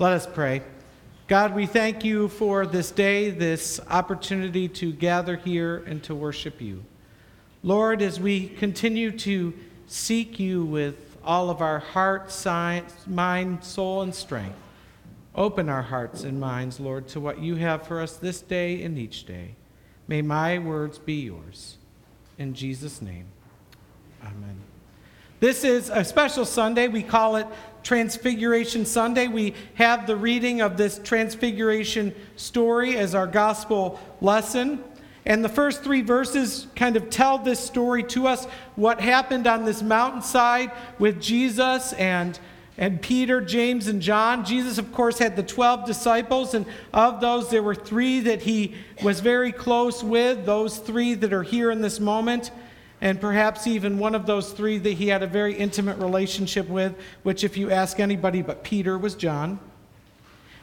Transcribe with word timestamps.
Let 0.00 0.14
us 0.14 0.26
pray. 0.26 0.62
God, 1.28 1.54
we 1.54 1.66
thank 1.66 2.06
you 2.06 2.28
for 2.30 2.64
this 2.64 2.90
day, 2.90 3.28
this 3.28 3.78
opportunity 3.90 4.66
to 4.66 4.94
gather 4.94 5.36
here 5.36 5.84
and 5.86 6.02
to 6.04 6.14
worship 6.14 6.58
you. 6.62 6.82
Lord, 7.62 8.00
as 8.00 8.18
we 8.18 8.48
continue 8.48 9.10
to 9.18 9.52
seek 9.88 10.40
you 10.40 10.64
with 10.64 11.18
all 11.22 11.50
of 11.50 11.60
our 11.60 11.80
heart, 11.80 12.32
science, 12.32 12.94
mind, 13.06 13.62
soul, 13.62 14.00
and 14.00 14.14
strength, 14.14 14.56
open 15.34 15.68
our 15.68 15.82
hearts 15.82 16.24
and 16.24 16.40
minds, 16.40 16.80
Lord, 16.80 17.06
to 17.08 17.20
what 17.20 17.40
you 17.40 17.56
have 17.56 17.86
for 17.86 18.00
us 18.00 18.16
this 18.16 18.40
day 18.40 18.82
and 18.82 18.96
each 18.98 19.26
day. 19.26 19.54
May 20.08 20.22
my 20.22 20.58
words 20.58 20.96
be 20.96 21.24
yours. 21.24 21.76
In 22.38 22.54
Jesus' 22.54 23.02
name, 23.02 23.26
amen. 24.22 24.62
This 25.40 25.62
is 25.62 25.90
a 25.90 26.04
special 26.04 26.46
Sunday. 26.46 26.88
We 26.88 27.02
call 27.02 27.36
it 27.36 27.46
Transfiguration 27.82 28.84
Sunday. 28.84 29.28
We 29.28 29.54
have 29.74 30.06
the 30.06 30.16
reading 30.16 30.60
of 30.60 30.76
this 30.76 30.98
Transfiguration 30.98 32.14
story 32.36 32.96
as 32.96 33.14
our 33.14 33.26
gospel 33.26 34.00
lesson. 34.20 34.82
And 35.26 35.44
the 35.44 35.48
first 35.48 35.82
three 35.82 36.00
verses 36.02 36.66
kind 36.74 36.96
of 36.96 37.10
tell 37.10 37.38
this 37.38 37.60
story 37.60 38.02
to 38.04 38.26
us 38.26 38.46
what 38.74 39.00
happened 39.00 39.46
on 39.46 39.64
this 39.64 39.82
mountainside 39.82 40.72
with 40.98 41.20
Jesus 41.20 41.92
and, 41.94 42.38
and 42.78 43.02
Peter, 43.02 43.40
James, 43.40 43.86
and 43.86 44.00
John. 44.00 44.44
Jesus, 44.44 44.78
of 44.78 44.92
course, 44.92 45.18
had 45.18 45.36
the 45.36 45.42
12 45.42 45.86
disciples, 45.86 46.54
and 46.54 46.64
of 46.94 47.20
those, 47.20 47.50
there 47.50 47.62
were 47.62 47.74
three 47.74 48.20
that 48.20 48.42
he 48.42 48.74
was 49.02 49.20
very 49.20 49.52
close 49.52 50.02
with, 50.02 50.46
those 50.46 50.78
three 50.78 51.14
that 51.14 51.32
are 51.32 51.42
here 51.42 51.70
in 51.70 51.82
this 51.82 52.00
moment. 52.00 52.50
And 53.00 53.20
perhaps 53.20 53.66
even 53.66 53.98
one 53.98 54.14
of 54.14 54.26
those 54.26 54.52
three 54.52 54.78
that 54.78 54.92
he 54.92 55.08
had 55.08 55.22
a 55.22 55.26
very 55.26 55.54
intimate 55.54 55.98
relationship 55.98 56.68
with, 56.68 56.94
which, 57.22 57.44
if 57.44 57.56
you 57.56 57.70
ask 57.70 57.98
anybody 57.98 58.42
but 58.42 58.62
Peter, 58.62 58.98
was 58.98 59.14
John. 59.14 59.58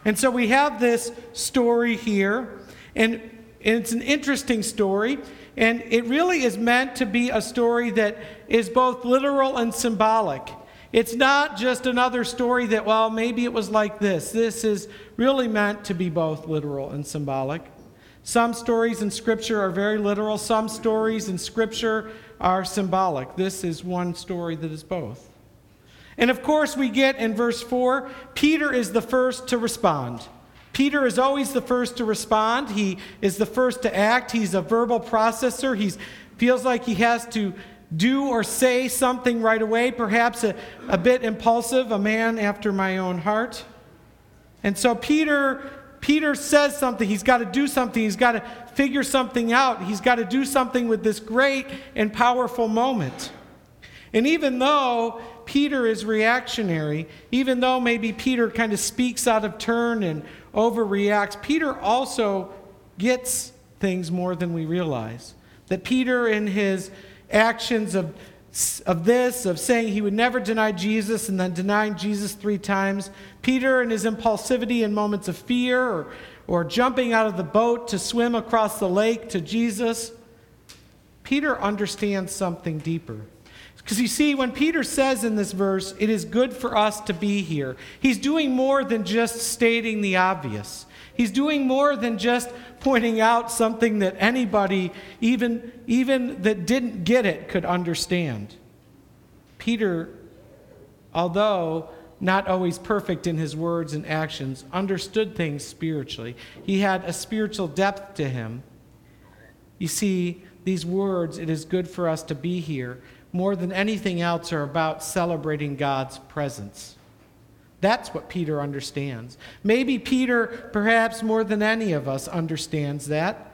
And 0.06 0.18
so 0.18 0.30
we 0.30 0.50
have 0.50 0.80
this 0.80 1.12
story 1.34 1.98
here. 1.98 2.60
And 2.96 3.22
it's 3.60 3.92
an 3.92 4.02
interesting 4.02 4.64
story, 4.64 5.18
and 5.58 5.84
it 5.90 6.06
really 6.06 6.44
is 6.44 6.58
meant 6.58 6.96
to 6.98 7.06
be 7.06 7.30
a 7.30 7.42
story 7.42 7.90
that 7.92 8.18
is 8.48 8.70
both 8.70 9.04
literal 9.04 9.58
and 9.58 9.74
symbolic. 9.74 10.48
It's 10.94 11.16
not 11.16 11.58
just 11.58 11.86
another 11.86 12.24
story 12.24 12.68
that, 12.68 12.86
well, 12.86 13.10
maybe 13.10 13.44
it 13.44 13.52
was 13.52 13.70
like 13.70 14.00
this. 14.00 14.32
This 14.32 14.64
is 14.64 14.88
really 15.18 15.48
meant 15.48 15.84
to 15.86 15.94
be 15.94 16.10
both 16.10 16.48
literal 16.48 16.92
and 16.92 17.06
symbolic. 17.06 17.62
Some 18.24 18.54
stories 18.54 19.02
in 19.02 19.12
Scripture 19.12 19.62
are 19.62 19.70
very 19.70 19.98
literal, 19.98 20.38
some 20.38 20.70
stories 20.70 21.28
in 21.28 21.38
Scripture 21.38 22.12
are 22.40 22.64
symbolic. 22.66 23.36
This 23.36 23.64
is 23.64 23.84
one 23.84 24.16
story 24.16 24.56
that 24.56 24.72
is 24.72 24.84
both. 24.84 25.30
And 26.18 26.32
of 26.32 26.42
course, 26.42 26.76
we 26.76 26.90
get 26.90 27.18
in 27.18 27.36
verse 27.36 27.62
4 27.62 28.10
Peter 28.34 28.74
is 28.74 28.92
the 28.92 29.02
first 29.02 29.48
to 29.50 29.58
respond. 29.58 30.28
Peter 30.74 31.08
is 31.08 31.18
always 31.18 31.54
the 31.54 31.62
first 31.62 31.98
to 31.98 32.06
respond. 32.06 32.70
He 32.70 33.00
is 33.22 33.38
the 33.38 33.46
first 33.48 33.82
to 33.82 33.96
act. 33.96 34.32
He's 34.32 34.54
a 34.54 34.62
verbal 34.62 35.00
processor. 35.00 35.76
He 35.76 35.92
feels 36.38 36.64
like 36.64 36.86
he 36.86 36.96
has 36.96 37.26
to 37.30 37.54
do 37.96 38.28
or 38.28 38.44
say 38.44 38.88
something 38.88 39.42
right 39.42 39.62
away, 39.62 39.92
perhaps 39.92 40.44
a, 40.44 40.56
a 40.88 40.98
bit 40.98 41.24
impulsive, 41.24 41.92
a 41.92 41.98
man 41.98 42.38
after 42.38 42.72
my 42.72 42.98
own 42.98 43.18
heart. 43.18 43.64
And 44.64 44.78
so 44.78 44.94
Peter 44.94 45.77
Peter 46.08 46.36
says 46.36 46.78
something. 46.78 47.06
He's 47.06 47.22
got 47.22 47.40
to 47.40 47.46
do 47.46 47.68
something. 47.68 48.02
He's 48.02 48.16
got 48.16 48.32
to 48.32 48.40
figure 48.76 49.04
something 49.04 49.52
out. 49.52 49.84
He's 49.84 50.00
got 50.00 50.16
to 50.16 50.24
do 50.24 50.46
something 50.46 50.88
with 50.88 51.04
this 51.04 51.20
great 51.20 51.68
and 51.98 52.14
powerful 52.14 52.70
moment. 52.70 53.30
And 54.14 54.26
even 54.26 54.58
though 54.58 55.20
Peter 55.44 55.86
is 55.86 56.06
reactionary, 56.06 57.10
even 57.34 57.60
though 57.60 57.82
maybe 57.82 58.14
Peter 58.14 58.50
kind 58.50 58.72
of 58.72 58.80
speaks 58.80 59.28
out 59.28 59.44
of 59.44 59.58
turn 59.58 60.02
and 60.02 60.24
overreacts, 60.54 61.42
Peter 61.42 61.78
also 61.78 62.54
gets 62.98 63.52
things 63.82 64.10
more 64.10 64.34
than 64.34 64.54
we 64.54 64.66
realize. 64.66 65.34
That 65.68 65.84
Peter, 65.84 66.26
in 66.26 66.48
his 66.48 66.90
actions 67.30 67.96
of, 67.96 68.16
of 68.86 69.06
this, 69.06 69.46
of 69.46 69.60
saying 69.60 69.90
he 69.90 70.02
would 70.02 70.14
never 70.14 70.40
deny 70.40 70.72
Jesus 70.72 71.30
and 71.30 71.40
then 71.40 71.54
denying 71.54 71.96
Jesus 71.96 72.34
three 72.34 72.58
times, 72.58 73.10
Peter, 73.42 73.82
and 73.82 73.92
his 73.92 74.06
impulsivity 74.06 74.84
in 74.84 74.94
moments 74.94 75.28
of 75.28 75.38
fear 75.38 75.82
or, 75.82 76.08
or 76.48 76.64
jumping 76.64 77.14
out 77.14 77.28
of 77.28 77.38
the 77.38 77.44
boat 77.44 77.90
to 77.90 78.00
swim 78.00 78.36
across 78.36 78.80
the 78.80 78.90
lake 78.90 79.30
to 79.30 79.42
Jesus, 79.42 80.12
Peter 81.24 81.60
understands 81.62 82.32
something 82.32 82.80
deeper. 82.80 83.22
Because 83.78 84.02
you 84.02 84.08
see, 84.08 84.36
when 84.36 84.52
Peter 84.52 84.84
says 84.84 85.24
in 85.24 85.36
this 85.36 85.54
verse, 85.54 85.94
it 85.98 86.10
is 86.10 86.26
good 86.26 86.52
for 86.54 86.76
us 86.76 87.00
to 87.02 87.14
be 87.14 87.42
here, 87.42 87.78
he's 88.00 88.18
doing 88.18 88.52
more 88.52 88.84
than 88.84 89.06
just 89.06 89.38
stating 89.38 90.02
the 90.02 90.18
obvious. 90.18 90.86
He's 91.18 91.32
doing 91.32 91.66
more 91.66 91.96
than 91.96 92.20
just 92.20 92.52
pointing 92.80 93.20
out 93.20 93.52
something 93.52 94.00
that 94.00 94.16
anybody, 94.20 94.92
even, 95.20 95.72
even 95.88 96.44
that 96.44 96.68
didn't 96.68 97.04
get 97.04 97.26
it, 97.26 97.50
could 97.50 97.66
understand. 97.66 98.56
Peter, 99.58 100.10
although 101.14 101.90
not 102.20 102.48
always 102.48 102.78
perfect 102.78 103.26
in 103.26 103.38
his 103.38 103.56
words 103.56 103.94
and 103.94 104.06
actions, 104.08 104.64
understood 104.72 105.36
things 105.36 105.66
spiritually. 105.66 106.36
He 106.64 106.80
had 106.80 107.04
a 107.04 107.14
spiritual 107.14 107.68
depth 107.68 108.16
to 108.16 108.30
him. 108.30 108.64
You 109.80 109.88
see, 109.88 110.44
these 110.66 110.86
words, 110.86 111.38
it 111.38 111.50
is 111.50 111.66
good 111.66 111.88
for 111.88 112.10
us 112.10 112.24
to 112.24 112.36
be 112.36 112.60
here, 112.60 113.02
more 113.32 113.56
than 113.56 113.72
anything 113.72 114.22
else 114.22 114.52
are 114.54 114.64
about 114.64 115.04
celebrating 115.04 115.76
God's 115.76 116.20
presence. 116.20 116.97
That's 117.80 118.14
what 118.14 118.30
Peter 118.30 118.60
understands. 118.60 119.38
Maybe 119.64 120.00
Peter, 120.00 120.70
perhaps 120.74 121.22
more 121.22 121.44
than 121.44 121.62
any 121.62 121.94
of 121.94 122.08
us, 122.08 122.28
understands 122.28 123.08
that. 123.08 123.52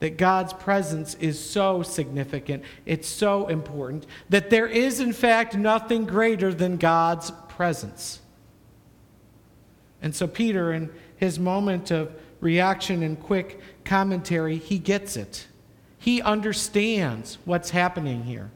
That 0.00 0.16
God's 0.16 0.52
presence 0.54 1.14
is 1.16 1.38
so 1.38 1.82
significant, 1.82 2.64
it's 2.86 3.06
so 3.06 3.48
important, 3.48 4.06
that 4.30 4.48
there 4.48 4.66
is, 4.66 4.98
in 4.98 5.12
fact, 5.12 5.54
nothing 5.54 6.06
greater 6.06 6.54
than 6.54 6.78
God's 6.78 7.30
presence. 7.48 8.20
And 10.00 10.16
so, 10.16 10.26
Peter, 10.26 10.72
in 10.72 10.90
his 11.16 11.38
moment 11.38 11.90
of 11.90 12.10
reaction 12.40 13.02
and 13.02 13.20
quick 13.20 13.60
commentary, 13.84 14.56
he 14.56 14.78
gets 14.78 15.18
it. 15.18 15.46
He 15.98 16.22
understands 16.22 17.36
what's 17.44 17.68
happening 17.68 18.24
here. 18.24 18.50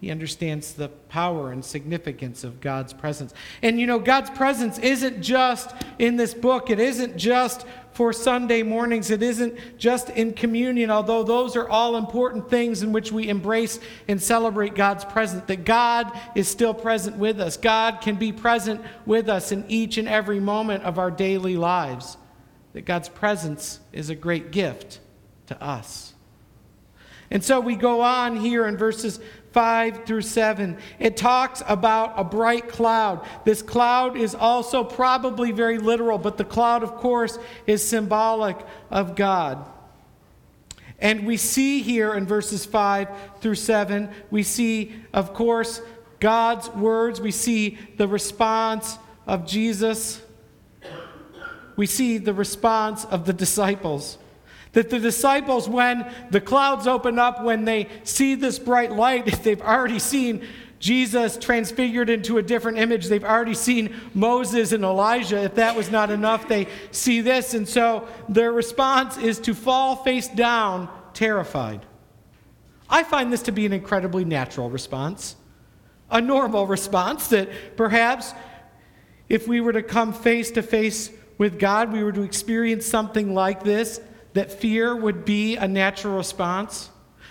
He 0.00 0.10
understands 0.10 0.72
the 0.72 0.88
power 0.88 1.52
and 1.52 1.62
significance 1.62 2.42
of 2.42 2.62
God's 2.62 2.94
presence. 2.94 3.34
And 3.60 3.78
you 3.78 3.86
know, 3.86 3.98
God's 3.98 4.30
presence 4.30 4.78
isn't 4.78 5.20
just 5.20 5.74
in 5.98 6.16
this 6.16 6.32
book, 6.32 6.70
it 6.70 6.80
isn't 6.80 7.18
just 7.18 7.66
for 7.92 8.14
Sunday 8.14 8.62
mornings, 8.62 9.10
it 9.10 9.22
isn't 9.22 9.76
just 9.76 10.08
in 10.08 10.32
communion, 10.32 10.90
although 10.90 11.22
those 11.22 11.54
are 11.54 11.68
all 11.68 11.96
important 11.96 12.48
things 12.48 12.82
in 12.82 12.92
which 12.92 13.12
we 13.12 13.28
embrace 13.28 13.78
and 14.08 14.22
celebrate 14.22 14.74
God's 14.74 15.04
presence. 15.04 15.44
That 15.48 15.66
God 15.66 16.10
is 16.34 16.48
still 16.48 16.72
present 16.72 17.16
with 17.16 17.38
us, 17.38 17.58
God 17.58 18.00
can 18.00 18.16
be 18.16 18.32
present 18.32 18.80
with 19.04 19.28
us 19.28 19.52
in 19.52 19.66
each 19.68 19.98
and 19.98 20.08
every 20.08 20.40
moment 20.40 20.84
of 20.84 20.98
our 20.98 21.10
daily 21.10 21.58
lives. 21.58 22.16
That 22.72 22.86
God's 22.86 23.10
presence 23.10 23.80
is 23.92 24.08
a 24.08 24.14
great 24.14 24.50
gift 24.50 25.00
to 25.48 25.62
us. 25.62 26.14
And 27.30 27.44
so 27.44 27.60
we 27.60 27.76
go 27.76 28.00
on 28.00 28.36
here 28.36 28.66
in 28.66 28.76
verses 28.76 29.20
5 29.52 30.04
through 30.04 30.22
7. 30.22 30.78
It 30.98 31.16
talks 31.16 31.62
about 31.66 32.14
a 32.16 32.24
bright 32.24 32.68
cloud. 32.68 33.26
This 33.44 33.62
cloud 33.62 34.16
is 34.16 34.34
also 34.34 34.84
probably 34.84 35.50
very 35.52 35.78
literal, 35.78 36.18
but 36.18 36.36
the 36.36 36.44
cloud, 36.44 36.82
of 36.82 36.96
course, 36.96 37.38
is 37.66 37.86
symbolic 37.86 38.56
of 38.90 39.16
God. 39.16 39.66
And 41.00 41.26
we 41.26 41.36
see 41.36 41.82
here 41.82 42.14
in 42.14 42.26
verses 42.26 42.64
5 42.64 43.08
through 43.40 43.54
7, 43.54 44.10
we 44.30 44.42
see, 44.42 44.94
of 45.12 45.32
course, 45.32 45.80
God's 46.20 46.68
words. 46.70 47.20
We 47.20 47.30
see 47.30 47.78
the 47.96 48.06
response 48.06 48.98
of 49.26 49.46
Jesus. 49.46 50.20
We 51.76 51.86
see 51.86 52.18
the 52.18 52.34
response 52.34 53.06
of 53.06 53.24
the 53.24 53.32
disciples. 53.32 54.18
That 54.72 54.90
the 54.90 55.00
disciples, 55.00 55.68
when 55.68 56.10
the 56.30 56.40
clouds 56.40 56.86
open 56.86 57.18
up, 57.18 57.42
when 57.42 57.64
they 57.64 57.88
see 58.04 58.34
this 58.34 58.58
bright 58.58 58.92
light, 58.92 59.26
if 59.26 59.42
they've 59.44 59.60
already 59.60 59.98
seen 59.98 60.46
Jesus 60.80 61.36
transfigured 61.36 62.08
into 62.08 62.38
a 62.38 62.42
different 62.42 62.78
image, 62.78 63.06
they've 63.06 63.22
already 63.22 63.54
seen 63.54 63.94
Moses 64.14 64.72
and 64.72 64.82
Elijah. 64.82 65.42
If 65.42 65.56
that 65.56 65.76
was 65.76 65.90
not 65.90 66.10
enough, 66.10 66.48
they 66.48 66.68
see 66.90 67.20
this. 67.20 67.52
And 67.52 67.68
so 67.68 68.08
their 68.28 68.50
response 68.50 69.18
is 69.18 69.38
to 69.40 69.54
fall 69.54 69.96
face 69.96 70.26
down, 70.28 70.88
terrified. 71.12 71.84
I 72.88 73.04
find 73.04 73.32
this 73.32 73.42
to 73.42 73.52
be 73.52 73.66
an 73.66 73.74
incredibly 73.74 74.24
natural 74.24 74.70
response, 74.70 75.36
a 76.10 76.20
normal 76.20 76.66
response 76.66 77.28
that 77.28 77.50
perhaps 77.76 78.32
if 79.28 79.46
we 79.46 79.60
were 79.60 79.72
to 79.72 79.82
come 79.82 80.12
face 80.12 80.50
to 80.52 80.62
face 80.62 81.10
with 81.36 81.58
God, 81.58 81.92
we 81.92 82.02
were 82.02 82.12
to 82.12 82.22
experience 82.22 82.86
something 82.86 83.34
like 83.34 83.62
this 83.62 84.00
that 84.32 84.52
fear 84.52 84.94
would 84.94 85.24
be 85.24 85.56
a 85.56 85.66
natural 85.66 86.16
response. 86.16 86.90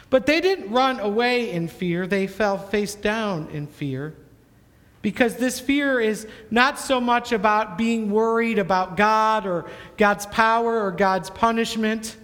But 0.10 0.26
they 0.26 0.42
didn't 0.42 0.72
run 0.72 1.00
away 1.00 1.52
in 1.52 1.68
fear, 1.68 2.08
they 2.08 2.28
fell 2.28 2.58
face 2.58 2.96
down 2.96 3.50
in 3.52 3.68
fear. 3.68 4.16
Because 5.02 5.38
this 5.38 5.60
fear 5.60 6.00
is 6.00 6.28
not 6.52 6.78
so 6.78 7.00
much 7.00 7.32
about 7.32 7.78
being 7.78 8.12
worried 8.12 8.60
about 8.60 8.98
God 8.98 9.46
or 9.46 9.70
God's 9.98 10.26
power 10.26 10.84
or 10.84 10.92
God's 10.92 11.30
punishment, 11.30 12.18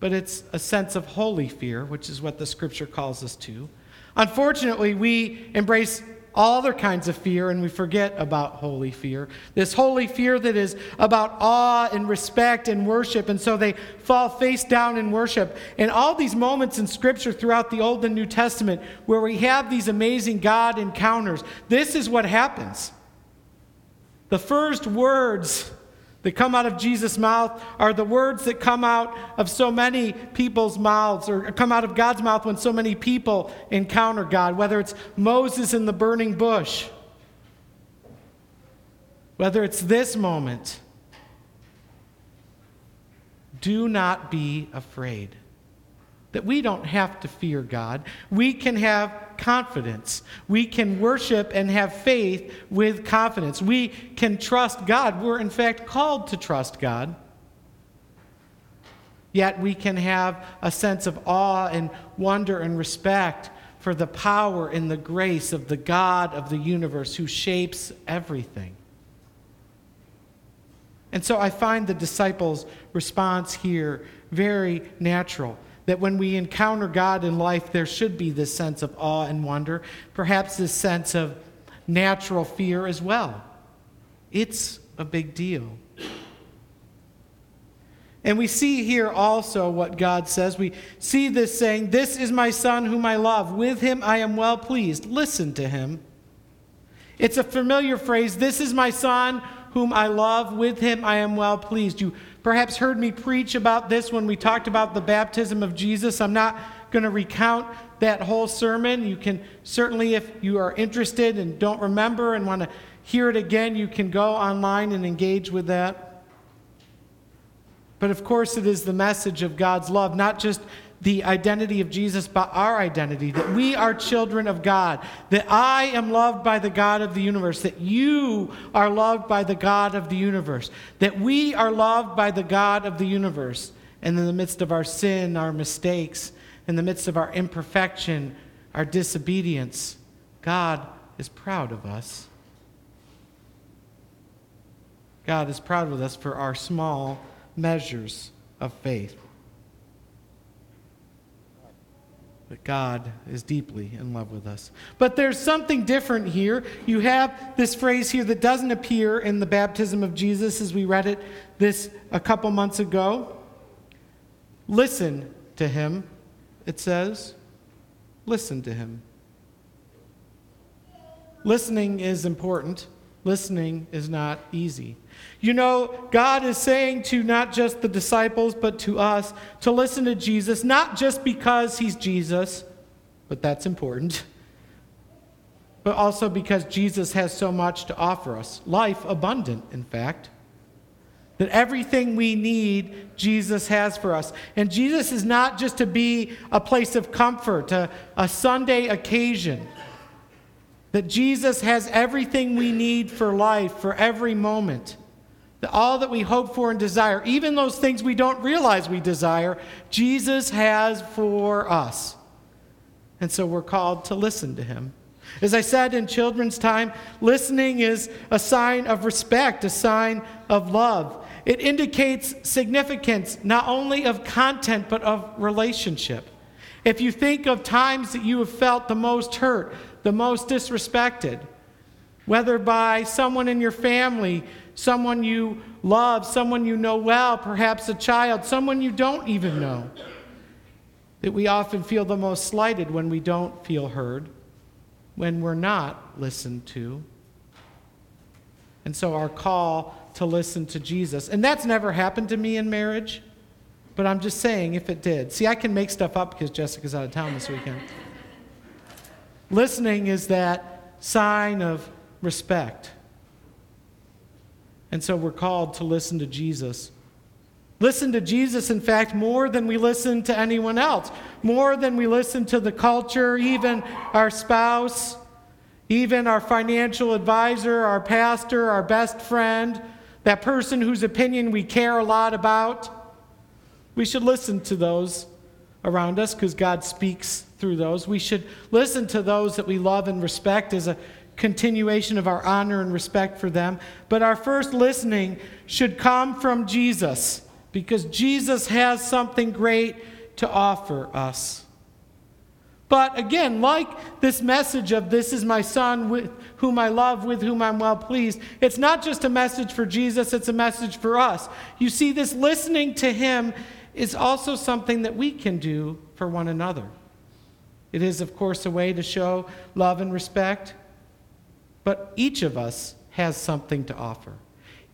but 0.00 0.12
it's 0.12 0.42
a 0.52 0.58
sense 0.58 0.96
of 0.96 1.06
holy 1.06 1.48
fear, 1.48 1.84
which 1.84 2.10
is 2.10 2.20
what 2.20 2.38
the 2.38 2.46
scripture 2.46 2.86
calls 2.86 3.22
us 3.22 3.36
to. 3.36 3.68
Unfortunately, 4.16 4.94
we 4.94 5.50
embrace 5.54 6.02
all 6.36 6.58
other 6.58 6.74
kinds 6.74 7.08
of 7.08 7.16
fear 7.16 7.50
and 7.50 7.62
we 7.62 7.68
forget 7.68 8.14
about 8.18 8.56
holy 8.56 8.90
fear. 8.90 9.28
This 9.54 9.72
holy 9.72 10.06
fear 10.06 10.38
that 10.38 10.54
is 10.54 10.76
about 10.98 11.36
awe 11.40 11.88
and 11.92 12.08
respect 12.08 12.68
and 12.68 12.86
worship. 12.86 13.28
And 13.28 13.40
so 13.40 13.56
they 13.56 13.72
fall 13.98 14.28
face 14.28 14.62
down 14.62 14.98
in 14.98 15.10
worship. 15.10 15.56
And 15.78 15.90
all 15.90 16.14
these 16.14 16.36
moments 16.36 16.78
in 16.78 16.86
Scripture 16.86 17.32
throughout 17.32 17.70
the 17.70 17.80
Old 17.80 18.04
and 18.04 18.14
New 18.14 18.26
Testament 18.26 18.82
where 19.06 19.20
we 19.20 19.38
have 19.38 19.70
these 19.70 19.88
amazing 19.88 20.40
God 20.40 20.78
encounters, 20.78 21.42
this 21.68 21.94
is 21.94 22.08
what 22.08 22.26
happens. 22.26 22.92
The 24.28 24.38
first 24.38 24.86
words 24.86 25.70
that 26.26 26.34
come 26.34 26.56
out 26.56 26.66
of 26.66 26.76
Jesus' 26.76 27.16
mouth 27.18 27.62
are 27.78 27.92
the 27.92 28.04
words 28.04 28.46
that 28.46 28.58
come 28.58 28.82
out 28.82 29.16
of 29.38 29.48
so 29.48 29.70
many 29.70 30.12
people's 30.12 30.76
mouths 30.76 31.28
or 31.28 31.52
come 31.52 31.70
out 31.70 31.84
of 31.84 31.94
God's 31.94 32.20
mouth 32.20 32.44
when 32.44 32.56
so 32.56 32.72
many 32.72 32.96
people 32.96 33.52
encounter 33.70 34.24
God, 34.24 34.56
whether 34.56 34.80
it's 34.80 34.92
Moses 35.16 35.72
in 35.72 35.86
the 35.86 35.92
burning 35.92 36.34
bush, 36.34 36.88
whether 39.36 39.62
it's 39.62 39.80
this 39.80 40.16
moment. 40.16 40.80
Do 43.60 43.88
not 43.88 44.28
be 44.28 44.68
afraid 44.72 45.36
that 46.36 46.44
we 46.44 46.60
don't 46.60 46.84
have 46.84 47.18
to 47.18 47.28
fear 47.28 47.62
God. 47.62 48.04
We 48.30 48.52
can 48.52 48.76
have 48.76 49.10
confidence. 49.38 50.22
We 50.48 50.66
can 50.66 51.00
worship 51.00 51.50
and 51.54 51.70
have 51.70 51.94
faith 51.94 52.52
with 52.68 53.06
confidence. 53.06 53.62
We 53.62 53.88
can 53.88 54.36
trust 54.36 54.84
God. 54.84 55.22
We're, 55.22 55.40
in 55.40 55.48
fact, 55.48 55.86
called 55.86 56.26
to 56.26 56.36
trust 56.36 56.78
God. 56.78 57.16
Yet 59.32 59.58
we 59.58 59.74
can 59.74 59.96
have 59.96 60.44
a 60.60 60.70
sense 60.70 61.06
of 61.06 61.18
awe 61.26 61.68
and 61.68 61.88
wonder 62.18 62.60
and 62.60 62.76
respect 62.76 63.48
for 63.78 63.94
the 63.94 64.06
power 64.06 64.68
and 64.68 64.90
the 64.90 64.98
grace 64.98 65.54
of 65.54 65.68
the 65.68 65.78
God 65.78 66.34
of 66.34 66.50
the 66.50 66.58
universe 66.58 67.14
who 67.14 67.26
shapes 67.26 67.94
everything. 68.06 68.76
And 71.12 71.24
so 71.24 71.38
I 71.38 71.48
find 71.48 71.86
the 71.86 71.94
disciples' 71.94 72.66
response 72.92 73.54
here 73.54 74.04
very 74.30 74.82
natural 75.00 75.58
that 75.86 76.00
when 76.00 76.18
we 76.18 76.36
encounter 76.36 76.88
God 76.88 77.24
in 77.24 77.38
life, 77.38 77.72
there 77.72 77.86
should 77.86 78.18
be 78.18 78.30
this 78.30 78.54
sense 78.54 78.82
of 78.82 78.94
awe 78.98 79.26
and 79.26 79.44
wonder, 79.44 79.82
perhaps 80.14 80.56
this 80.56 80.72
sense 80.72 81.14
of 81.14 81.36
natural 81.86 82.44
fear 82.44 82.86
as 82.86 83.00
well. 83.00 83.42
It's 84.32 84.80
a 84.98 85.04
big 85.04 85.34
deal. 85.34 85.78
And 88.24 88.36
we 88.36 88.48
see 88.48 88.82
here 88.82 89.08
also 89.08 89.70
what 89.70 89.96
God 89.96 90.28
says. 90.28 90.58
We 90.58 90.72
see 90.98 91.28
this 91.28 91.56
saying, 91.56 91.90
This 91.90 92.16
is 92.16 92.32
my 92.32 92.50
son 92.50 92.84
whom 92.84 93.06
I 93.06 93.14
love. 93.14 93.52
With 93.52 93.80
him 93.80 94.02
I 94.02 94.18
am 94.18 94.36
well 94.36 94.58
pleased. 94.58 95.06
Listen 95.06 95.54
to 95.54 95.68
him. 95.68 96.02
It's 97.18 97.36
a 97.38 97.44
familiar 97.44 97.96
phrase. 97.96 98.36
This 98.36 98.60
is 98.60 98.74
my 98.74 98.90
son 98.90 99.40
whom 99.70 99.92
I 99.92 100.08
love. 100.08 100.52
With 100.52 100.80
him 100.80 101.04
I 101.04 101.18
am 101.18 101.36
well 101.36 101.56
pleased. 101.56 102.00
You 102.00 102.14
perhaps 102.46 102.76
heard 102.76 102.96
me 102.96 103.10
preach 103.10 103.56
about 103.56 103.88
this 103.88 104.12
when 104.12 104.24
we 104.24 104.36
talked 104.36 104.68
about 104.68 104.94
the 104.94 105.00
baptism 105.00 105.64
of 105.64 105.74
Jesus. 105.74 106.20
I'm 106.20 106.32
not 106.32 106.56
going 106.92 107.02
to 107.02 107.10
recount 107.10 107.66
that 107.98 108.22
whole 108.22 108.46
sermon. 108.46 109.04
You 109.04 109.16
can 109.16 109.42
certainly, 109.64 110.14
if 110.14 110.30
you 110.42 110.56
are 110.58 110.72
interested 110.74 111.38
and 111.38 111.58
don't 111.58 111.80
remember 111.80 112.36
and 112.36 112.46
want 112.46 112.62
to 112.62 112.68
hear 113.02 113.28
it 113.28 113.36
again, 113.36 113.74
you 113.74 113.88
can 113.88 114.12
go 114.12 114.30
online 114.30 114.92
and 114.92 115.04
engage 115.04 115.50
with 115.50 115.66
that. 115.66 116.22
But 117.98 118.12
of 118.12 118.22
course, 118.22 118.56
it 118.56 118.64
is 118.64 118.84
the 118.84 118.92
message 118.92 119.42
of 119.42 119.56
God's 119.56 119.90
love, 119.90 120.14
not 120.14 120.38
just 120.38 120.60
the 121.00 121.24
identity 121.24 121.80
of 121.80 121.90
Jesus, 121.90 122.26
but 122.26 122.50
our 122.52 122.78
identity 122.78 123.30
that 123.30 123.50
we 123.50 123.74
are 123.74 123.92
children 123.92 124.46
of 124.46 124.62
God, 124.62 125.04
that 125.30 125.50
I 125.50 125.84
am 125.84 126.10
loved 126.10 126.42
by 126.42 126.58
the 126.58 126.70
God 126.70 127.02
of 127.02 127.14
the 127.14 127.22
universe, 127.22 127.62
that 127.62 127.80
you 127.80 128.52
are 128.74 128.88
loved 128.88 129.28
by 129.28 129.44
the 129.44 129.54
God 129.54 129.94
of 129.94 130.08
the 130.08 130.16
universe, 130.16 130.70
that 130.98 131.20
we 131.20 131.54
are 131.54 131.70
loved 131.70 132.16
by 132.16 132.30
the 132.30 132.42
God 132.42 132.86
of 132.86 132.98
the 132.98 133.06
universe. 133.06 133.72
And 134.02 134.18
in 134.18 134.26
the 134.26 134.32
midst 134.32 134.62
of 134.62 134.72
our 134.72 134.84
sin, 134.84 135.36
our 135.36 135.52
mistakes, 135.52 136.32
in 136.66 136.76
the 136.76 136.82
midst 136.82 137.08
of 137.08 137.16
our 137.16 137.32
imperfection, 137.32 138.34
our 138.74 138.84
disobedience, 138.84 139.96
God 140.42 140.86
is 141.18 141.28
proud 141.28 141.72
of 141.72 141.84
us. 141.84 142.26
God 145.26 145.50
is 145.50 145.60
proud 145.60 145.92
of 145.92 146.00
us 146.00 146.14
for 146.14 146.36
our 146.36 146.54
small 146.54 147.18
measures 147.56 148.30
of 148.60 148.72
faith. 148.74 149.16
But 152.48 152.62
God 152.62 153.10
is 153.30 153.42
deeply 153.42 153.90
in 153.98 154.12
love 154.12 154.30
with 154.30 154.46
us. 154.46 154.70
But 154.98 155.16
there's 155.16 155.38
something 155.38 155.84
different 155.84 156.28
here. 156.28 156.62
You 156.86 157.00
have 157.00 157.56
this 157.56 157.74
phrase 157.74 158.10
here 158.10 158.22
that 158.24 158.40
doesn't 158.40 158.70
appear 158.70 159.18
in 159.18 159.40
the 159.40 159.46
baptism 159.46 160.04
of 160.04 160.14
Jesus 160.14 160.60
as 160.60 160.72
we 160.72 160.84
read 160.84 161.06
it 161.06 161.18
this 161.58 161.90
a 162.12 162.20
couple 162.20 162.50
months 162.52 162.78
ago. 162.78 163.36
Listen 164.68 165.34
to 165.56 165.66
him, 165.66 166.04
it 166.66 166.78
says. 166.78 167.34
Listen 168.26 168.62
to 168.62 168.72
him. 168.72 169.02
Listening 171.44 172.00
is 172.00 172.24
important. 172.24 172.86
Listening 173.26 173.88
is 173.90 174.08
not 174.08 174.38
easy. 174.52 174.96
You 175.40 175.52
know, 175.52 176.08
God 176.12 176.44
is 176.44 176.56
saying 176.56 177.02
to 177.10 177.24
not 177.24 177.52
just 177.52 177.82
the 177.82 177.88
disciples, 177.88 178.54
but 178.54 178.78
to 178.80 179.00
us 179.00 179.34
to 179.62 179.72
listen 179.72 180.04
to 180.04 180.14
Jesus, 180.14 180.62
not 180.62 180.96
just 180.96 181.24
because 181.24 181.76
he's 181.76 181.96
Jesus, 181.96 182.62
but 183.26 183.42
that's 183.42 183.66
important, 183.66 184.22
but 185.82 185.96
also 185.96 186.28
because 186.28 186.66
Jesus 186.66 187.14
has 187.14 187.36
so 187.36 187.50
much 187.50 187.86
to 187.86 187.96
offer 187.96 188.36
us 188.36 188.60
life 188.64 189.04
abundant, 189.04 189.64
in 189.72 189.82
fact. 189.82 190.30
That 191.38 191.48
everything 191.48 192.14
we 192.14 192.36
need, 192.36 193.10
Jesus 193.16 193.66
has 193.66 193.98
for 193.98 194.14
us. 194.14 194.32
And 194.54 194.70
Jesus 194.70 195.10
is 195.10 195.24
not 195.24 195.58
just 195.58 195.78
to 195.78 195.86
be 195.86 196.36
a 196.52 196.60
place 196.60 196.94
of 196.94 197.10
comfort, 197.10 197.72
a, 197.72 197.90
a 198.16 198.28
Sunday 198.28 198.86
occasion. 198.86 199.66
That 200.96 201.08
Jesus 201.08 201.60
has 201.60 201.88
everything 201.88 202.56
we 202.56 202.72
need 202.72 203.10
for 203.10 203.34
life, 203.34 203.80
for 203.80 203.92
every 203.92 204.34
moment 204.34 204.96
That 205.60 205.70
all 205.70 205.98
that 205.98 206.08
we 206.08 206.22
hope 206.22 206.54
for 206.54 206.70
and 206.70 206.80
desire, 206.80 207.22
even 207.26 207.54
those 207.54 207.78
things 207.78 208.02
we 208.02 208.14
don't 208.14 208.40
realize 208.40 208.88
we 208.88 209.00
desire, 209.00 209.58
Jesus 209.90 210.48
has 210.48 211.02
for 211.02 211.70
us. 211.70 212.16
And 213.20 213.30
so 213.30 213.44
we're 213.44 213.60
called 213.60 214.06
to 214.06 214.14
listen 214.14 214.56
to 214.56 214.62
him. 214.62 214.94
As 215.42 215.52
I 215.52 215.60
said 215.60 215.92
in 215.92 216.06
children's 216.06 216.56
time, 216.56 216.94
listening 217.20 217.80
is 217.80 218.08
a 218.30 218.38
sign 218.38 218.86
of 218.86 219.04
respect, 219.04 219.64
a 219.64 219.70
sign 219.70 220.22
of 220.48 220.70
love. 220.70 221.26
It 221.44 221.60
indicates 221.60 222.34
significance 222.42 223.36
not 223.42 223.68
only 223.68 224.06
of 224.06 224.24
content, 224.24 224.88
but 224.88 225.02
of 225.02 225.30
relationship. 225.36 226.26
If 226.86 227.00
you 227.00 227.10
think 227.10 227.46
of 227.46 227.64
times 227.64 228.12
that 228.12 228.24
you 228.24 228.38
have 228.38 228.48
felt 228.48 228.86
the 228.86 228.94
most 228.94 229.34
hurt, 229.34 229.74
the 230.04 230.12
most 230.12 230.46
disrespected, 230.46 231.40
whether 232.26 232.60
by 232.60 233.02
someone 233.02 233.48
in 233.48 233.60
your 233.60 233.72
family, 233.72 234.44
someone 234.76 235.24
you 235.24 235.60
love, 235.82 236.24
someone 236.24 236.64
you 236.64 236.76
know 236.76 236.96
well, 236.96 237.38
perhaps 237.38 237.88
a 237.88 237.94
child, 237.94 238.44
someone 238.44 238.80
you 238.80 238.92
don't 238.92 239.26
even 239.26 239.60
know. 239.60 239.90
That 241.22 241.32
we 241.32 241.48
often 241.48 241.82
feel 241.82 242.04
the 242.04 242.16
most 242.16 242.44
slighted 242.44 242.88
when 242.88 243.08
we 243.10 243.18
don't 243.18 243.66
feel 243.66 243.88
heard, 243.88 244.28
when 245.16 245.40
we're 245.40 245.54
not 245.54 246.20
listened 246.20 246.66
to. 246.66 247.02
And 248.84 248.94
so 248.94 249.14
our 249.14 249.28
call 249.28 250.12
to 250.14 250.24
listen 250.24 250.66
to 250.66 250.78
Jesus. 250.78 251.28
And 251.28 251.42
that's 251.42 251.64
never 251.64 251.90
happened 251.90 252.28
to 252.28 252.36
me 252.36 252.56
in 252.56 252.70
marriage, 252.70 253.22
but 253.96 254.06
I'm 254.06 254.20
just 254.20 254.40
saying 254.40 254.74
if 254.74 254.88
it 254.88 255.02
did. 255.02 255.32
See, 255.32 255.46
I 255.46 255.54
can 255.54 255.74
make 255.74 255.90
stuff 255.90 256.16
up 256.16 256.32
because 256.32 256.50
Jessica's 256.50 256.94
out 256.94 257.04
of 257.04 257.10
town 257.10 257.34
this 257.34 257.48
weekend. 257.48 257.80
Listening 259.50 260.06
is 260.06 260.28
that 260.28 260.94
sign 261.00 261.62
of 261.62 261.88
respect. 262.20 262.90
And 264.92 265.02
so 265.02 265.16
we're 265.16 265.32
called 265.32 265.74
to 265.74 265.84
listen 265.84 266.18
to 266.18 266.26
Jesus. 266.26 266.92
Listen 267.80 268.12
to 268.12 268.20
Jesus, 268.20 268.70
in 268.70 268.80
fact, 268.80 269.14
more 269.14 269.48
than 269.48 269.66
we 269.66 269.76
listen 269.76 270.22
to 270.24 270.38
anyone 270.38 270.78
else, 270.78 271.10
more 271.42 271.76
than 271.76 271.96
we 271.96 272.06
listen 272.06 272.44
to 272.46 272.60
the 272.60 272.72
culture, 272.72 273.36
even 273.36 273.82
our 274.12 274.30
spouse, 274.30 275.16
even 275.88 276.26
our 276.26 276.40
financial 276.40 277.14
advisor, 277.14 277.84
our 277.84 278.00
pastor, 278.00 278.70
our 278.70 278.82
best 278.82 279.20
friend, 279.20 279.80
that 280.24 280.42
person 280.42 280.80
whose 280.80 281.02
opinion 281.02 281.50
we 281.50 281.62
care 281.62 281.98
a 281.98 282.04
lot 282.04 282.34
about. 282.34 282.90
We 283.96 284.04
should 284.04 284.22
listen 284.22 284.60
to 284.60 284.76
those 284.76 285.26
around 285.84 286.18
us 286.18 286.34
because 286.34 286.54
God 286.54 286.84
speaks 286.84 287.44
through 287.58 287.76
those. 287.76 288.06
We 288.06 288.18
should 288.18 288.44
listen 288.70 289.06
to 289.08 289.22
those 289.22 289.56
that 289.56 289.66
we 289.66 289.78
love 289.78 290.06
and 290.06 290.22
respect 290.22 290.72
as 290.72 290.86
a 290.86 290.96
continuation 291.36 292.18
of 292.18 292.26
our 292.26 292.44
honor 292.44 292.80
and 292.80 292.92
respect 292.92 293.38
for 293.38 293.50
them. 293.50 293.78
But 294.08 294.22
our 294.22 294.36
first 294.36 294.72
listening 294.72 295.38
should 295.66 295.98
come 295.98 296.40
from 296.40 296.66
Jesus 296.66 297.42
because 297.72 298.04
Jesus 298.06 298.68
has 298.68 299.06
something 299.06 299.50
great 299.50 299.96
to 300.36 300.50
offer 300.50 301.08
us. 301.14 301.64
But 302.88 303.18
again, 303.18 303.60
like 303.60 304.20
this 304.20 304.40
message 304.40 304.92
of 304.92 305.10
this 305.10 305.32
is 305.32 305.44
my 305.44 305.60
son 305.60 306.08
with 306.08 306.30
whom 306.56 306.78
I 306.78 306.88
love, 306.88 307.24
with 307.24 307.42
whom 307.42 307.60
I'm 307.60 307.78
well 307.78 307.96
pleased, 307.96 308.40
it's 308.60 308.78
not 308.78 309.02
just 309.02 309.24
a 309.24 309.28
message 309.28 309.72
for 309.72 309.84
Jesus, 309.84 310.32
it's 310.32 310.48
a 310.48 310.52
message 310.52 310.98
for 310.98 311.18
us. 311.18 311.48
You 311.78 311.90
see, 311.90 312.12
this 312.12 312.32
listening 312.32 312.94
to 312.96 313.12
him 313.12 313.52
is 313.96 314.14
also 314.14 314.54
something 314.54 315.02
that 315.02 315.16
we 315.16 315.32
can 315.32 315.58
do 315.58 315.98
for 316.14 316.28
one 316.28 316.46
another. 316.46 316.86
It 317.92 318.02
is, 318.02 318.20
of 318.20 318.36
course, 318.36 318.66
a 318.66 318.70
way 318.70 318.92
to 318.92 319.02
show 319.02 319.46
love 319.74 320.00
and 320.00 320.12
respect, 320.12 320.74
but 321.82 322.12
each 322.14 322.42
of 322.42 322.56
us 322.56 322.94
has 323.10 323.36
something 323.36 323.84
to 323.86 323.96
offer. 323.96 324.34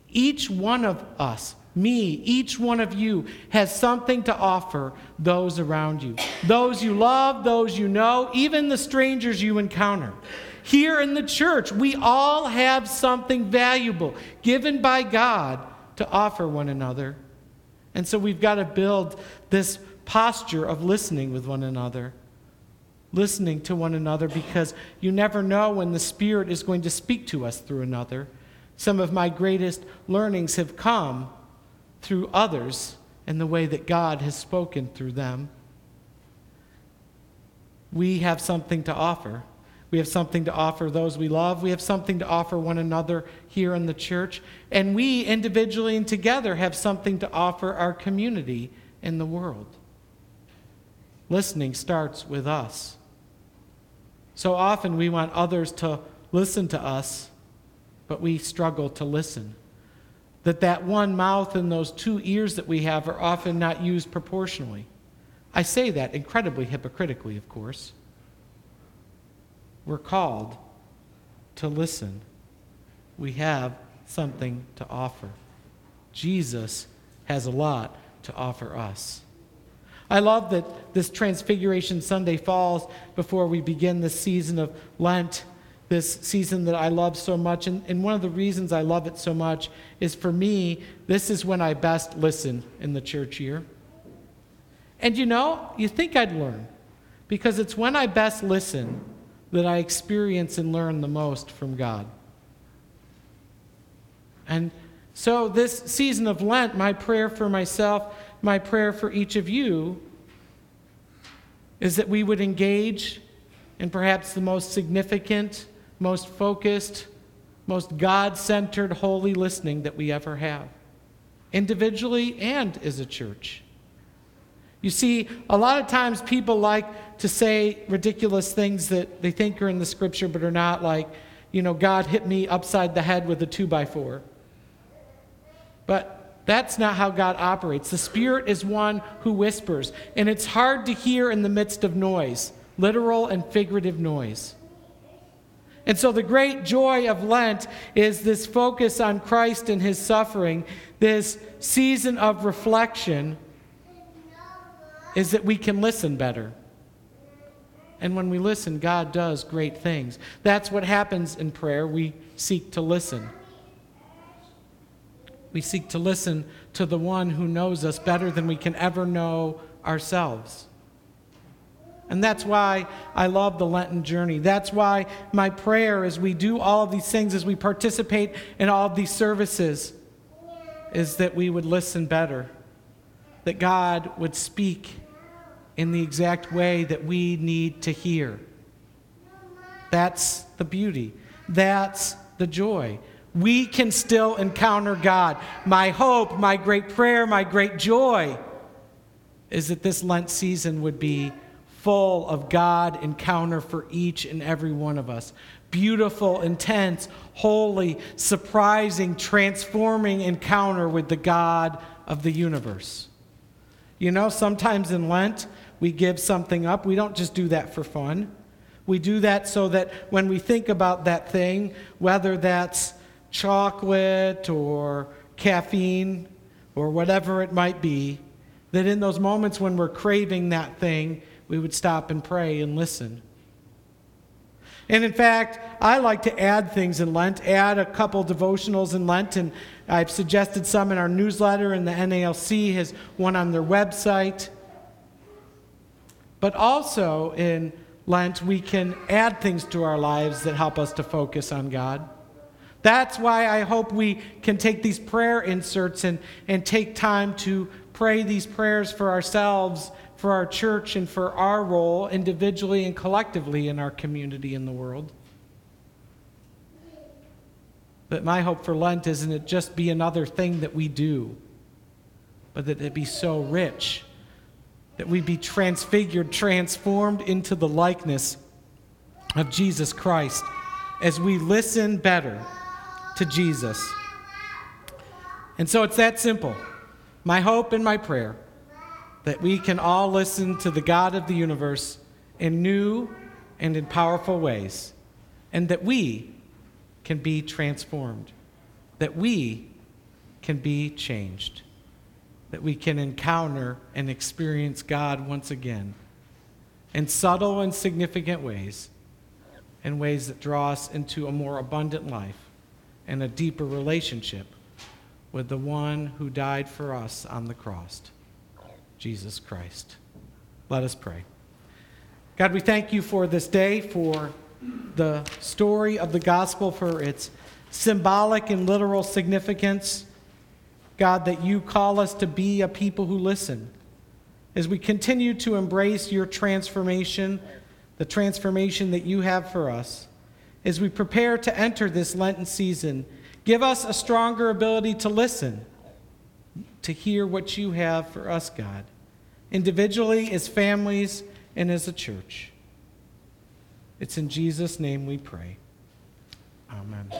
Each 0.09 0.49
one 0.49 0.85
of 0.85 1.03
us 1.19 1.55
me, 1.75 2.21
each 2.23 2.59
one 2.59 2.79
of 2.79 2.93
you, 2.93 3.25
has 3.49 3.75
something 3.75 4.23
to 4.23 4.35
offer 4.35 4.93
those 5.17 5.59
around 5.59 6.03
you. 6.03 6.15
Those 6.45 6.83
you 6.83 6.93
love, 6.93 7.43
those 7.43 7.77
you 7.77 7.87
know, 7.87 8.29
even 8.33 8.69
the 8.69 8.77
strangers 8.77 9.41
you 9.41 9.57
encounter. 9.57 10.13
Here 10.61 11.01
in 11.01 11.13
the 11.13 11.23
church, 11.23 11.71
we 11.71 11.95
all 11.95 12.47
have 12.47 12.87
something 12.87 13.45
valuable 13.45 14.15
given 14.41 14.81
by 14.81 15.03
God 15.03 15.65
to 15.95 16.07
offer 16.09 16.47
one 16.47 16.69
another. 16.69 17.15
And 17.95 18.07
so 18.07 18.17
we've 18.17 18.41
got 18.41 18.55
to 18.55 18.65
build 18.65 19.19
this 19.49 19.79
posture 20.05 20.65
of 20.65 20.83
listening 20.83 21.31
with 21.31 21.45
one 21.45 21.63
another. 21.63 22.13
Listening 23.11 23.61
to 23.61 23.75
one 23.75 23.93
another 23.93 24.27
because 24.27 24.73
you 24.99 25.11
never 25.11 25.43
know 25.43 25.71
when 25.71 25.91
the 25.91 25.99
Spirit 25.99 26.49
is 26.49 26.63
going 26.63 26.81
to 26.81 26.89
speak 26.89 27.27
to 27.27 27.45
us 27.45 27.59
through 27.59 27.81
another. 27.81 28.27
Some 28.75 28.99
of 28.99 29.13
my 29.13 29.29
greatest 29.29 29.83
learnings 30.07 30.55
have 30.55 30.75
come 30.75 31.29
through 32.01 32.29
others 32.33 32.95
and 33.27 33.39
the 33.39 33.47
way 33.47 33.65
that 33.65 33.87
God 33.87 34.21
has 34.21 34.35
spoken 34.35 34.89
through 34.93 35.13
them. 35.13 35.49
We 37.91 38.19
have 38.19 38.41
something 38.41 38.83
to 38.83 38.93
offer. 38.93 39.43
We 39.93 39.99
have 39.99 40.07
something 40.07 40.45
to 40.45 40.51
offer 40.51 40.89
those 40.89 41.19
we 41.19 41.27
love. 41.27 41.61
We 41.61 41.69
have 41.69 41.79
something 41.79 42.17
to 42.17 42.27
offer 42.27 42.57
one 42.57 42.79
another 42.79 43.25
here 43.47 43.75
in 43.75 43.85
the 43.85 43.93
church. 43.93 44.41
And 44.71 44.95
we, 44.95 45.21
individually 45.21 45.95
and 45.95 46.07
together, 46.07 46.55
have 46.55 46.73
something 46.73 47.19
to 47.19 47.31
offer 47.31 47.75
our 47.75 47.93
community 47.93 48.71
in 49.03 49.19
the 49.19 49.25
world. 49.27 49.67
Listening 51.29 51.75
starts 51.75 52.27
with 52.27 52.47
us. 52.47 52.97
So 54.33 54.55
often 54.55 54.97
we 54.97 55.09
want 55.09 55.31
others 55.33 55.71
to 55.73 55.99
listen 56.31 56.67
to 56.69 56.81
us, 56.81 57.29
but 58.07 58.19
we 58.19 58.39
struggle 58.39 58.89
to 58.89 59.05
listen 59.05 59.53
that 60.41 60.61
that 60.61 60.83
one 60.83 61.15
mouth 61.15 61.55
and 61.55 61.71
those 61.71 61.91
two 61.91 62.19
ears 62.23 62.55
that 62.55 62.67
we 62.67 62.81
have 62.81 63.07
are 63.07 63.21
often 63.21 63.59
not 63.59 63.83
used 63.83 64.09
proportionally. 64.09 64.87
I 65.53 65.61
say 65.61 65.91
that 65.91 66.15
incredibly 66.15 66.65
hypocritically, 66.65 67.37
of 67.37 67.47
course. 67.47 67.93
We're 69.85 69.97
called 69.97 70.57
to 71.55 71.67
listen. 71.67 72.21
We 73.17 73.33
have 73.33 73.75
something 74.05 74.65
to 74.77 74.87
offer. 74.89 75.29
Jesus 76.11 76.87
has 77.25 77.45
a 77.45 77.51
lot 77.51 77.95
to 78.23 78.33
offer 78.35 78.75
us. 78.75 79.21
I 80.09 80.19
love 80.19 80.51
that 80.51 80.93
this 80.93 81.09
Transfiguration 81.09 82.01
Sunday 82.01 82.37
falls 82.37 82.85
before 83.15 83.47
we 83.47 83.61
begin 83.61 84.01
this 84.01 84.19
season 84.19 84.59
of 84.59 84.75
Lent 84.99 85.43
this 85.93 86.15
season 86.21 86.65
that 86.65 86.73
I 86.73 86.87
love 86.87 87.15
so 87.15 87.37
much. 87.37 87.67
And, 87.67 87.83
and 87.87 88.03
one 88.03 88.15
of 88.15 88.21
the 88.23 88.29
reasons 88.29 88.71
I 88.71 88.81
love 88.81 89.05
it 89.05 89.17
so 89.17 89.31
much 89.31 89.69
is 89.99 90.15
for 90.15 90.31
me, 90.31 90.81
this 91.05 91.29
is 91.29 91.45
when 91.45 91.61
I 91.61 91.75
best 91.75 92.17
listen 92.17 92.63
in 92.79 92.93
the 92.93 93.01
church 93.01 93.39
year. 93.39 93.63
And 94.99 95.15
you 95.15 95.27
know, 95.27 95.71
you 95.77 95.87
think 95.87 96.15
I'd 96.15 96.31
learn 96.31 96.67
because 97.27 97.59
it's 97.59 97.77
when 97.77 97.95
I 97.95 98.07
best 98.07 98.41
listen 98.41 99.03
that 99.53 99.65
I 99.65 99.77
experience 99.77 100.57
and 100.57 100.73
learn 100.73 101.01
the 101.01 101.07
most 101.07 101.49
from 101.49 101.75
God. 101.75 102.05
And 104.47 104.71
so, 105.13 105.47
this 105.47 105.79
season 105.79 106.27
of 106.27 106.41
Lent, 106.41 106.75
my 106.75 106.91
prayer 106.91 107.29
for 107.29 107.47
myself, 107.47 108.15
my 108.41 108.59
prayer 108.59 108.91
for 108.91 109.11
each 109.11 109.35
of 109.35 109.47
you, 109.47 110.01
is 111.79 111.95
that 111.95 112.09
we 112.09 112.23
would 112.23 112.41
engage 112.41 113.21
in 113.79 113.89
perhaps 113.89 114.33
the 114.33 114.41
most 114.41 114.73
significant 114.73 115.67
most 116.03 116.27
focused, 116.27 117.07
most 117.65 117.97
God 117.97 118.37
centered, 118.37 118.91
holy 118.91 119.33
listening 119.33 119.83
that 119.83 119.95
we 119.95 120.11
ever 120.11 120.35
have, 120.35 120.67
individually 121.53 122.39
and 122.39 122.77
as 122.83 122.99
a 122.99 123.05
church. 123.05 123.62
You 124.83 124.89
see, 124.89 125.29
a 125.49 125.57
lot 125.57 125.79
of 125.79 125.87
times 125.87 126.21
people 126.21 126.59
like 126.59 127.17
to 127.19 127.29
say 127.29 127.79
ridiculous 127.87 128.51
things 128.51 128.89
that 128.89 129.21
they 129.21 129.31
think 129.31 129.61
are 129.61 129.69
in 129.69 129.79
the 129.79 129.85
scripture 129.85 130.27
but 130.27 130.43
are 130.43 130.51
not, 130.51 130.83
like, 130.83 131.07
you 131.51 131.61
know, 131.61 131.73
God 131.73 132.05
hit 132.05 132.27
me 132.27 132.49
upside 132.49 132.93
the 132.93 133.01
head 133.01 133.25
with 133.25 133.41
a 133.41 133.45
two 133.45 133.65
by 133.65 133.85
four. 133.85 134.21
But 135.85 136.41
that's 136.45 136.77
not 136.77 136.95
how 136.95 137.11
God 137.11 137.37
operates. 137.39 137.91
The 137.91 137.97
Spirit 137.97 138.49
is 138.49 138.65
one 138.65 139.01
who 139.21 139.31
whispers, 139.31 139.93
and 140.17 140.27
it's 140.27 140.45
hard 140.45 140.85
to 140.87 140.93
hear 140.93 141.31
in 141.31 141.43
the 141.43 141.49
midst 141.49 141.85
of 141.85 141.95
noise, 141.95 142.51
literal 142.77 143.27
and 143.27 143.45
figurative 143.45 143.99
noise. 143.99 144.53
And 145.85 145.97
so, 145.97 146.11
the 146.11 146.23
great 146.23 146.65
joy 146.65 147.09
of 147.09 147.23
Lent 147.23 147.67
is 147.95 148.21
this 148.21 148.45
focus 148.45 148.99
on 148.99 149.21
Christ 149.21 149.69
and 149.69 149.81
his 149.81 149.97
suffering, 149.97 150.65
this 150.99 151.37
season 151.59 152.17
of 152.17 152.43
reflection, 152.43 153.37
is 155.15 155.31
that 155.31 155.45
we 155.45 155.57
can 155.57 155.81
listen 155.81 156.17
better. 156.17 156.53
And 158.01 158.15
when 158.15 158.29
we 158.29 158.37
listen, 158.37 158.79
God 158.79 159.11
does 159.11 159.43
great 159.43 159.77
things. 159.77 160.19
That's 160.43 160.71
what 160.71 160.83
happens 160.83 161.37
in 161.37 161.51
prayer. 161.51 161.87
We 161.87 162.13
seek 162.35 162.71
to 162.71 162.81
listen. 162.81 163.29
We 165.53 165.61
seek 165.61 165.89
to 165.89 165.99
listen 165.99 166.45
to 166.73 166.85
the 166.85 166.97
one 166.97 167.29
who 167.29 167.47
knows 167.47 167.85
us 167.85 167.99
better 167.99 168.29
than 168.29 168.47
we 168.47 168.55
can 168.55 168.75
ever 168.75 169.05
know 169.05 169.61
ourselves. 169.85 170.67
And 172.09 172.23
that's 172.23 172.45
why 172.45 172.87
I 173.15 173.27
love 173.27 173.57
the 173.57 173.65
Lenten 173.65 174.03
journey. 174.03 174.39
That's 174.39 174.73
why 174.73 175.05
my 175.31 175.49
prayer 175.49 176.03
as 176.03 176.19
we 176.19 176.33
do 176.33 176.59
all 176.59 176.83
of 176.83 176.91
these 176.91 177.09
things, 177.09 177.33
as 177.33 177.45
we 177.45 177.55
participate 177.55 178.35
in 178.59 178.67
all 178.67 178.85
of 178.85 178.95
these 178.95 179.11
services, 179.11 179.93
is 180.93 181.15
that 181.17 181.35
we 181.35 181.49
would 181.49 181.65
listen 181.65 182.05
better, 182.05 182.49
that 183.45 183.59
God 183.59 184.11
would 184.17 184.35
speak 184.35 184.89
in 185.77 185.91
the 185.91 186.01
exact 186.01 186.51
way 186.51 186.83
that 186.83 187.03
we 187.03 187.35
need 187.37 187.81
to 187.83 187.91
hear. 187.91 188.39
That's 189.91 190.41
the 190.57 190.65
beauty. 190.65 191.13
That's 191.49 192.15
the 192.37 192.47
joy. 192.47 192.99
We 193.35 193.65
can 193.65 193.91
still 193.91 194.35
encounter 194.35 194.95
God. 194.95 195.37
My 195.65 195.89
hope, 195.89 196.37
my 196.37 196.57
great 196.57 196.89
prayer, 196.89 197.25
my 197.25 197.43
great 197.43 197.77
joy 197.77 198.37
is 199.49 199.67
that 199.67 199.83
this 199.83 200.03
Lent 200.03 200.29
season 200.29 200.81
would 200.81 200.99
be 200.99 201.31
full 201.81 202.27
of 202.29 202.49
God 202.49 203.03
encounter 203.03 203.61
for 203.61 203.85
each 203.91 204.25
and 204.25 204.41
every 204.41 204.71
one 204.71 204.97
of 204.97 205.09
us. 205.09 205.33
Beautiful, 205.69 206.41
intense, 206.41 207.09
holy, 207.33 207.99
surprising, 208.15 209.15
transforming 209.15 210.21
encounter 210.21 210.87
with 210.87 211.09
the 211.09 211.15
God 211.15 211.83
of 212.07 212.23
the 212.23 212.31
universe. 212.31 213.09
You 213.99 214.11
know, 214.11 214.29
sometimes 214.29 214.91
in 214.91 215.09
Lent, 215.09 215.47
we 215.83 215.91
give 215.91 216.17
something 216.17 216.65
up. 216.65 216.85
We 216.85 216.95
don't 216.95 217.13
just 217.13 217.33
do 217.33 217.49
that 217.49 217.73
for 217.73 217.83
fun. 217.83 218.33
We 218.85 218.99
do 218.99 219.19
that 219.19 219.49
so 219.49 219.67
that 219.67 219.91
when 220.11 220.29
we 220.29 220.39
think 220.39 220.69
about 220.69 221.03
that 221.03 221.29
thing, 221.29 221.73
whether 221.99 222.37
that's 222.37 222.93
chocolate 223.31 224.49
or 224.49 225.09
caffeine 225.35 226.29
or 226.73 226.89
whatever 226.89 227.41
it 227.43 227.51
might 227.51 227.81
be, 227.81 228.19
that 228.71 228.85
in 228.85 229.01
those 229.01 229.19
moments 229.19 229.59
when 229.59 229.75
we're 229.75 229.89
craving 229.89 230.47
that 230.49 230.79
thing, 230.79 231.21
we 231.49 231.59
would 231.59 231.73
stop 231.73 232.11
and 232.11 232.23
pray 232.23 232.61
and 232.61 232.77
listen. 232.77 233.21
And 234.87 235.03
in 235.03 235.11
fact, 235.11 235.59
I 235.81 235.97
like 235.97 236.21
to 236.21 236.39
add 236.39 236.71
things 236.71 237.01
in 237.01 237.13
Lent, 237.13 237.45
add 237.45 237.77
a 237.77 237.85
couple 237.85 238.23
devotionals 238.23 238.95
in 238.95 239.05
Lent, 239.05 239.35
and 239.35 239.51
I've 239.89 240.09
suggested 240.09 240.65
some 240.65 240.93
in 240.93 240.97
our 240.97 241.09
newsletter, 241.09 241.73
and 241.73 241.85
the 241.85 241.91
NALC 241.91 242.73
has 242.75 242.91
one 243.17 243.35
on 243.35 243.51
their 243.51 243.61
website. 243.61 244.47
But 246.43 246.55
also 246.55 247.31
in 247.35 247.71
Lent, 248.05 248.41
we 248.41 248.59
can 248.59 248.97
add 249.07 249.39
things 249.39 249.63
to 249.67 249.83
our 249.83 249.97
lives 249.97 250.43
that 250.43 250.57
help 250.57 250.77
us 250.77 250.91
to 250.91 251.01
focus 251.01 251.53
on 251.53 251.69
God. 251.69 252.09
That's 252.81 253.17
why 253.17 253.47
I 253.47 253.61
hope 253.61 253.93
we 253.93 254.15
can 254.41 254.57
take 254.57 254.83
these 254.83 254.99
prayer 254.99 255.39
inserts 255.39 256.03
and, 256.03 256.19
and 256.49 256.65
take 256.65 256.95
time 256.95 257.33
to 257.47 257.69
pray 257.93 258.23
these 258.23 258.45
prayers 258.45 258.91
for 258.91 259.11
ourselves 259.11 259.89
for 260.17 260.33
our 260.33 260.45
church 260.45 260.97
and 260.97 261.07
for 261.07 261.31
our 261.31 261.63
role 261.63 262.09
individually 262.09 262.83
and 262.83 262.93
collectively 262.93 263.69
in 263.69 263.79
our 263.79 263.91
community 263.91 264.53
in 264.53 264.65
the 264.65 264.71
world. 264.73 265.13
But 268.09 268.25
my 268.25 268.41
hope 268.41 268.65
for 268.65 268.75
Lent 268.75 269.07
isn't 269.07 269.31
it 269.31 269.47
just 269.47 269.77
be 269.77 269.89
another 269.89 270.25
thing 270.25 270.59
that 270.59 270.75
we 270.75 270.89
do, 270.89 271.37
but 272.53 272.65
that 272.65 272.81
it 272.81 272.93
be 272.93 273.05
so 273.05 273.39
rich 273.39 274.03
that 274.97 275.07
we 275.07 275.21
be 275.21 275.37
transfigured, 275.37 276.31
transformed 276.31 277.21
into 277.21 277.55
the 277.55 277.67
likeness 277.67 278.37
of 279.35 279.49
Jesus 279.49 279.93
Christ 279.93 280.43
as 281.01 281.19
we 281.19 281.37
listen 281.37 281.97
better 281.97 282.43
to 283.17 283.25
Jesus. 283.25 283.91
And 285.57 285.69
so 285.69 285.83
it's 285.83 285.97
that 285.97 286.19
simple. 286.19 286.55
My 287.23 287.41
hope 287.41 287.73
and 287.73 287.83
my 287.83 287.97
prayer 287.97 288.35
that 289.23 289.41
we 289.41 289.57
can 289.57 289.79
all 289.79 290.11
listen 290.11 290.57
to 290.59 290.71
the 290.71 290.81
God 290.81 291.15
of 291.15 291.27
the 291.27 291.33
universe 291.33 291.97
in 292.39 292.61
new 292.61 293.09
and 293.59 293.77
in 293.77 293.85
powerful 293.85 294.39
ways, 294.39 294.93
and 295.53 295.69
that 295.69 295.83
we 295.83 296.33
can 297.03 297.19
be 297.19 297.41
transformed, 297.41 298.31
that 298.99 299.15
we 299.15 299.69
can 300.41 300.57
be 300.57 300.89
changed, 300.89 301.61
that 302.53 302.61
we 302.61 302.75
can 302.75 302.99
encounter 302.99 303.77
and 303.95 304.11
experience 304.11 304.83
God 304.83 305.27
once 305.27 305.49
again 305.49 305.95
in 306.93 307.07
subtle 307.07 307.61
and 307.61 307.73
significant 307.73 308.43
ways, 308.43 308.91
in 309.83 309.97
ways 309.97 310.27
that 310.27 310.39
draw 310.39 310.69
us 310.69 310.87
into 310.91 311.25
a 311.25 311.31
more 311.31 311.57
abundant 311.57 312.05
life 312.05 312.37
and 313.07 313.23
a 313.23 313.27
deeper 313.27 313.65
relationship 313.65 314.45
with 315.31 315.49
the 315.49 315.57
one 315.57 316.05
who 316.19 316.29
died 316.29 316.69
for 316.69 316.93
us 316.93 317.25
on 317.25 317.45
the 317.45 317.55
cross, 317.55 318.03
Jesus 318.99 319.39
Christ. 319.39 319.95
Let 320.69 320.83
us 320.83 320.93
pray. 320.93 321.23
God, 322.37 322.53
we 322.53 322.59
thank 322.59 322.93
you 322.93 323.01
for 323.01 323.25
this 323.25 323.47
day, 323.47 323.81
for 323.81 324.29
the 324.95 325.23
story 325.39 325.97
of 325.97 326.11
the 326.11 326.19
gospel, 326.19 326.71
for 326.71 327.01
its 327.01 327.31
symbolic 327.71 328.51
and 328.51 328.69
literal 328.69 329.01
significance. 329.01 330.05
God, 330.97 331.25
that 331.25 331.43
you 331.43 331.59
call 331.59 331.99
us 331.99 332.13
to 332.15 332.27
be 332.27 332.61
a 332.61 332.67
people 332.67 333.05
who 333.05 333.17
listen. 333.17 333.69
As 334.55 334.67
we 334.67 334.77
continue 334.77 335.33
to 335.35 335.55
embrace 335.55 336.11
your 336.11 336.25
transformation, 336.25 337.41
the 337.97 338.05
transformation 338.05 338.91
that 338.91 339.05
you 339.05 339.21
have 339.21 339.51
for 339.51 339.69
us, 339.69 340.07
as 340.63 340.79
we 340.79 340.89
prepare 340.89 341.37
to 341.37 341.57
enter 341.57 341.89
this 341.89 342.15
Lenten 342.15 342.45
season, 342.45 343.05
give 343.43 343.63
us 343.63 343.83
a 343.83 343.93
stronger 343.93 344.49
ability 344.49 344.93
to 344.95 345.09
listen, 345.09 345.65
to 346.83 346.93
hear 346.93 347.25
what 347.25 347.57
you 347.57 347.71
have 347.71 348.07
for 348.09 348.29
us, 348.29 348.49
God, 348.49 348.85
individually, 349.51 350.31
as 350.31 350.47
families, 350.47 351.23
and 351.55 351.71
as 351.71 351.87
a 351.87 351.93
church. 351.93 352.51
It's 353.99 354.17
in 354.17 354.29
Jesus' 354.29 354.79
name 354.79 355.05
we 355.05 355.17
pray. 355.17 355.57
Amen. 356.71 357.11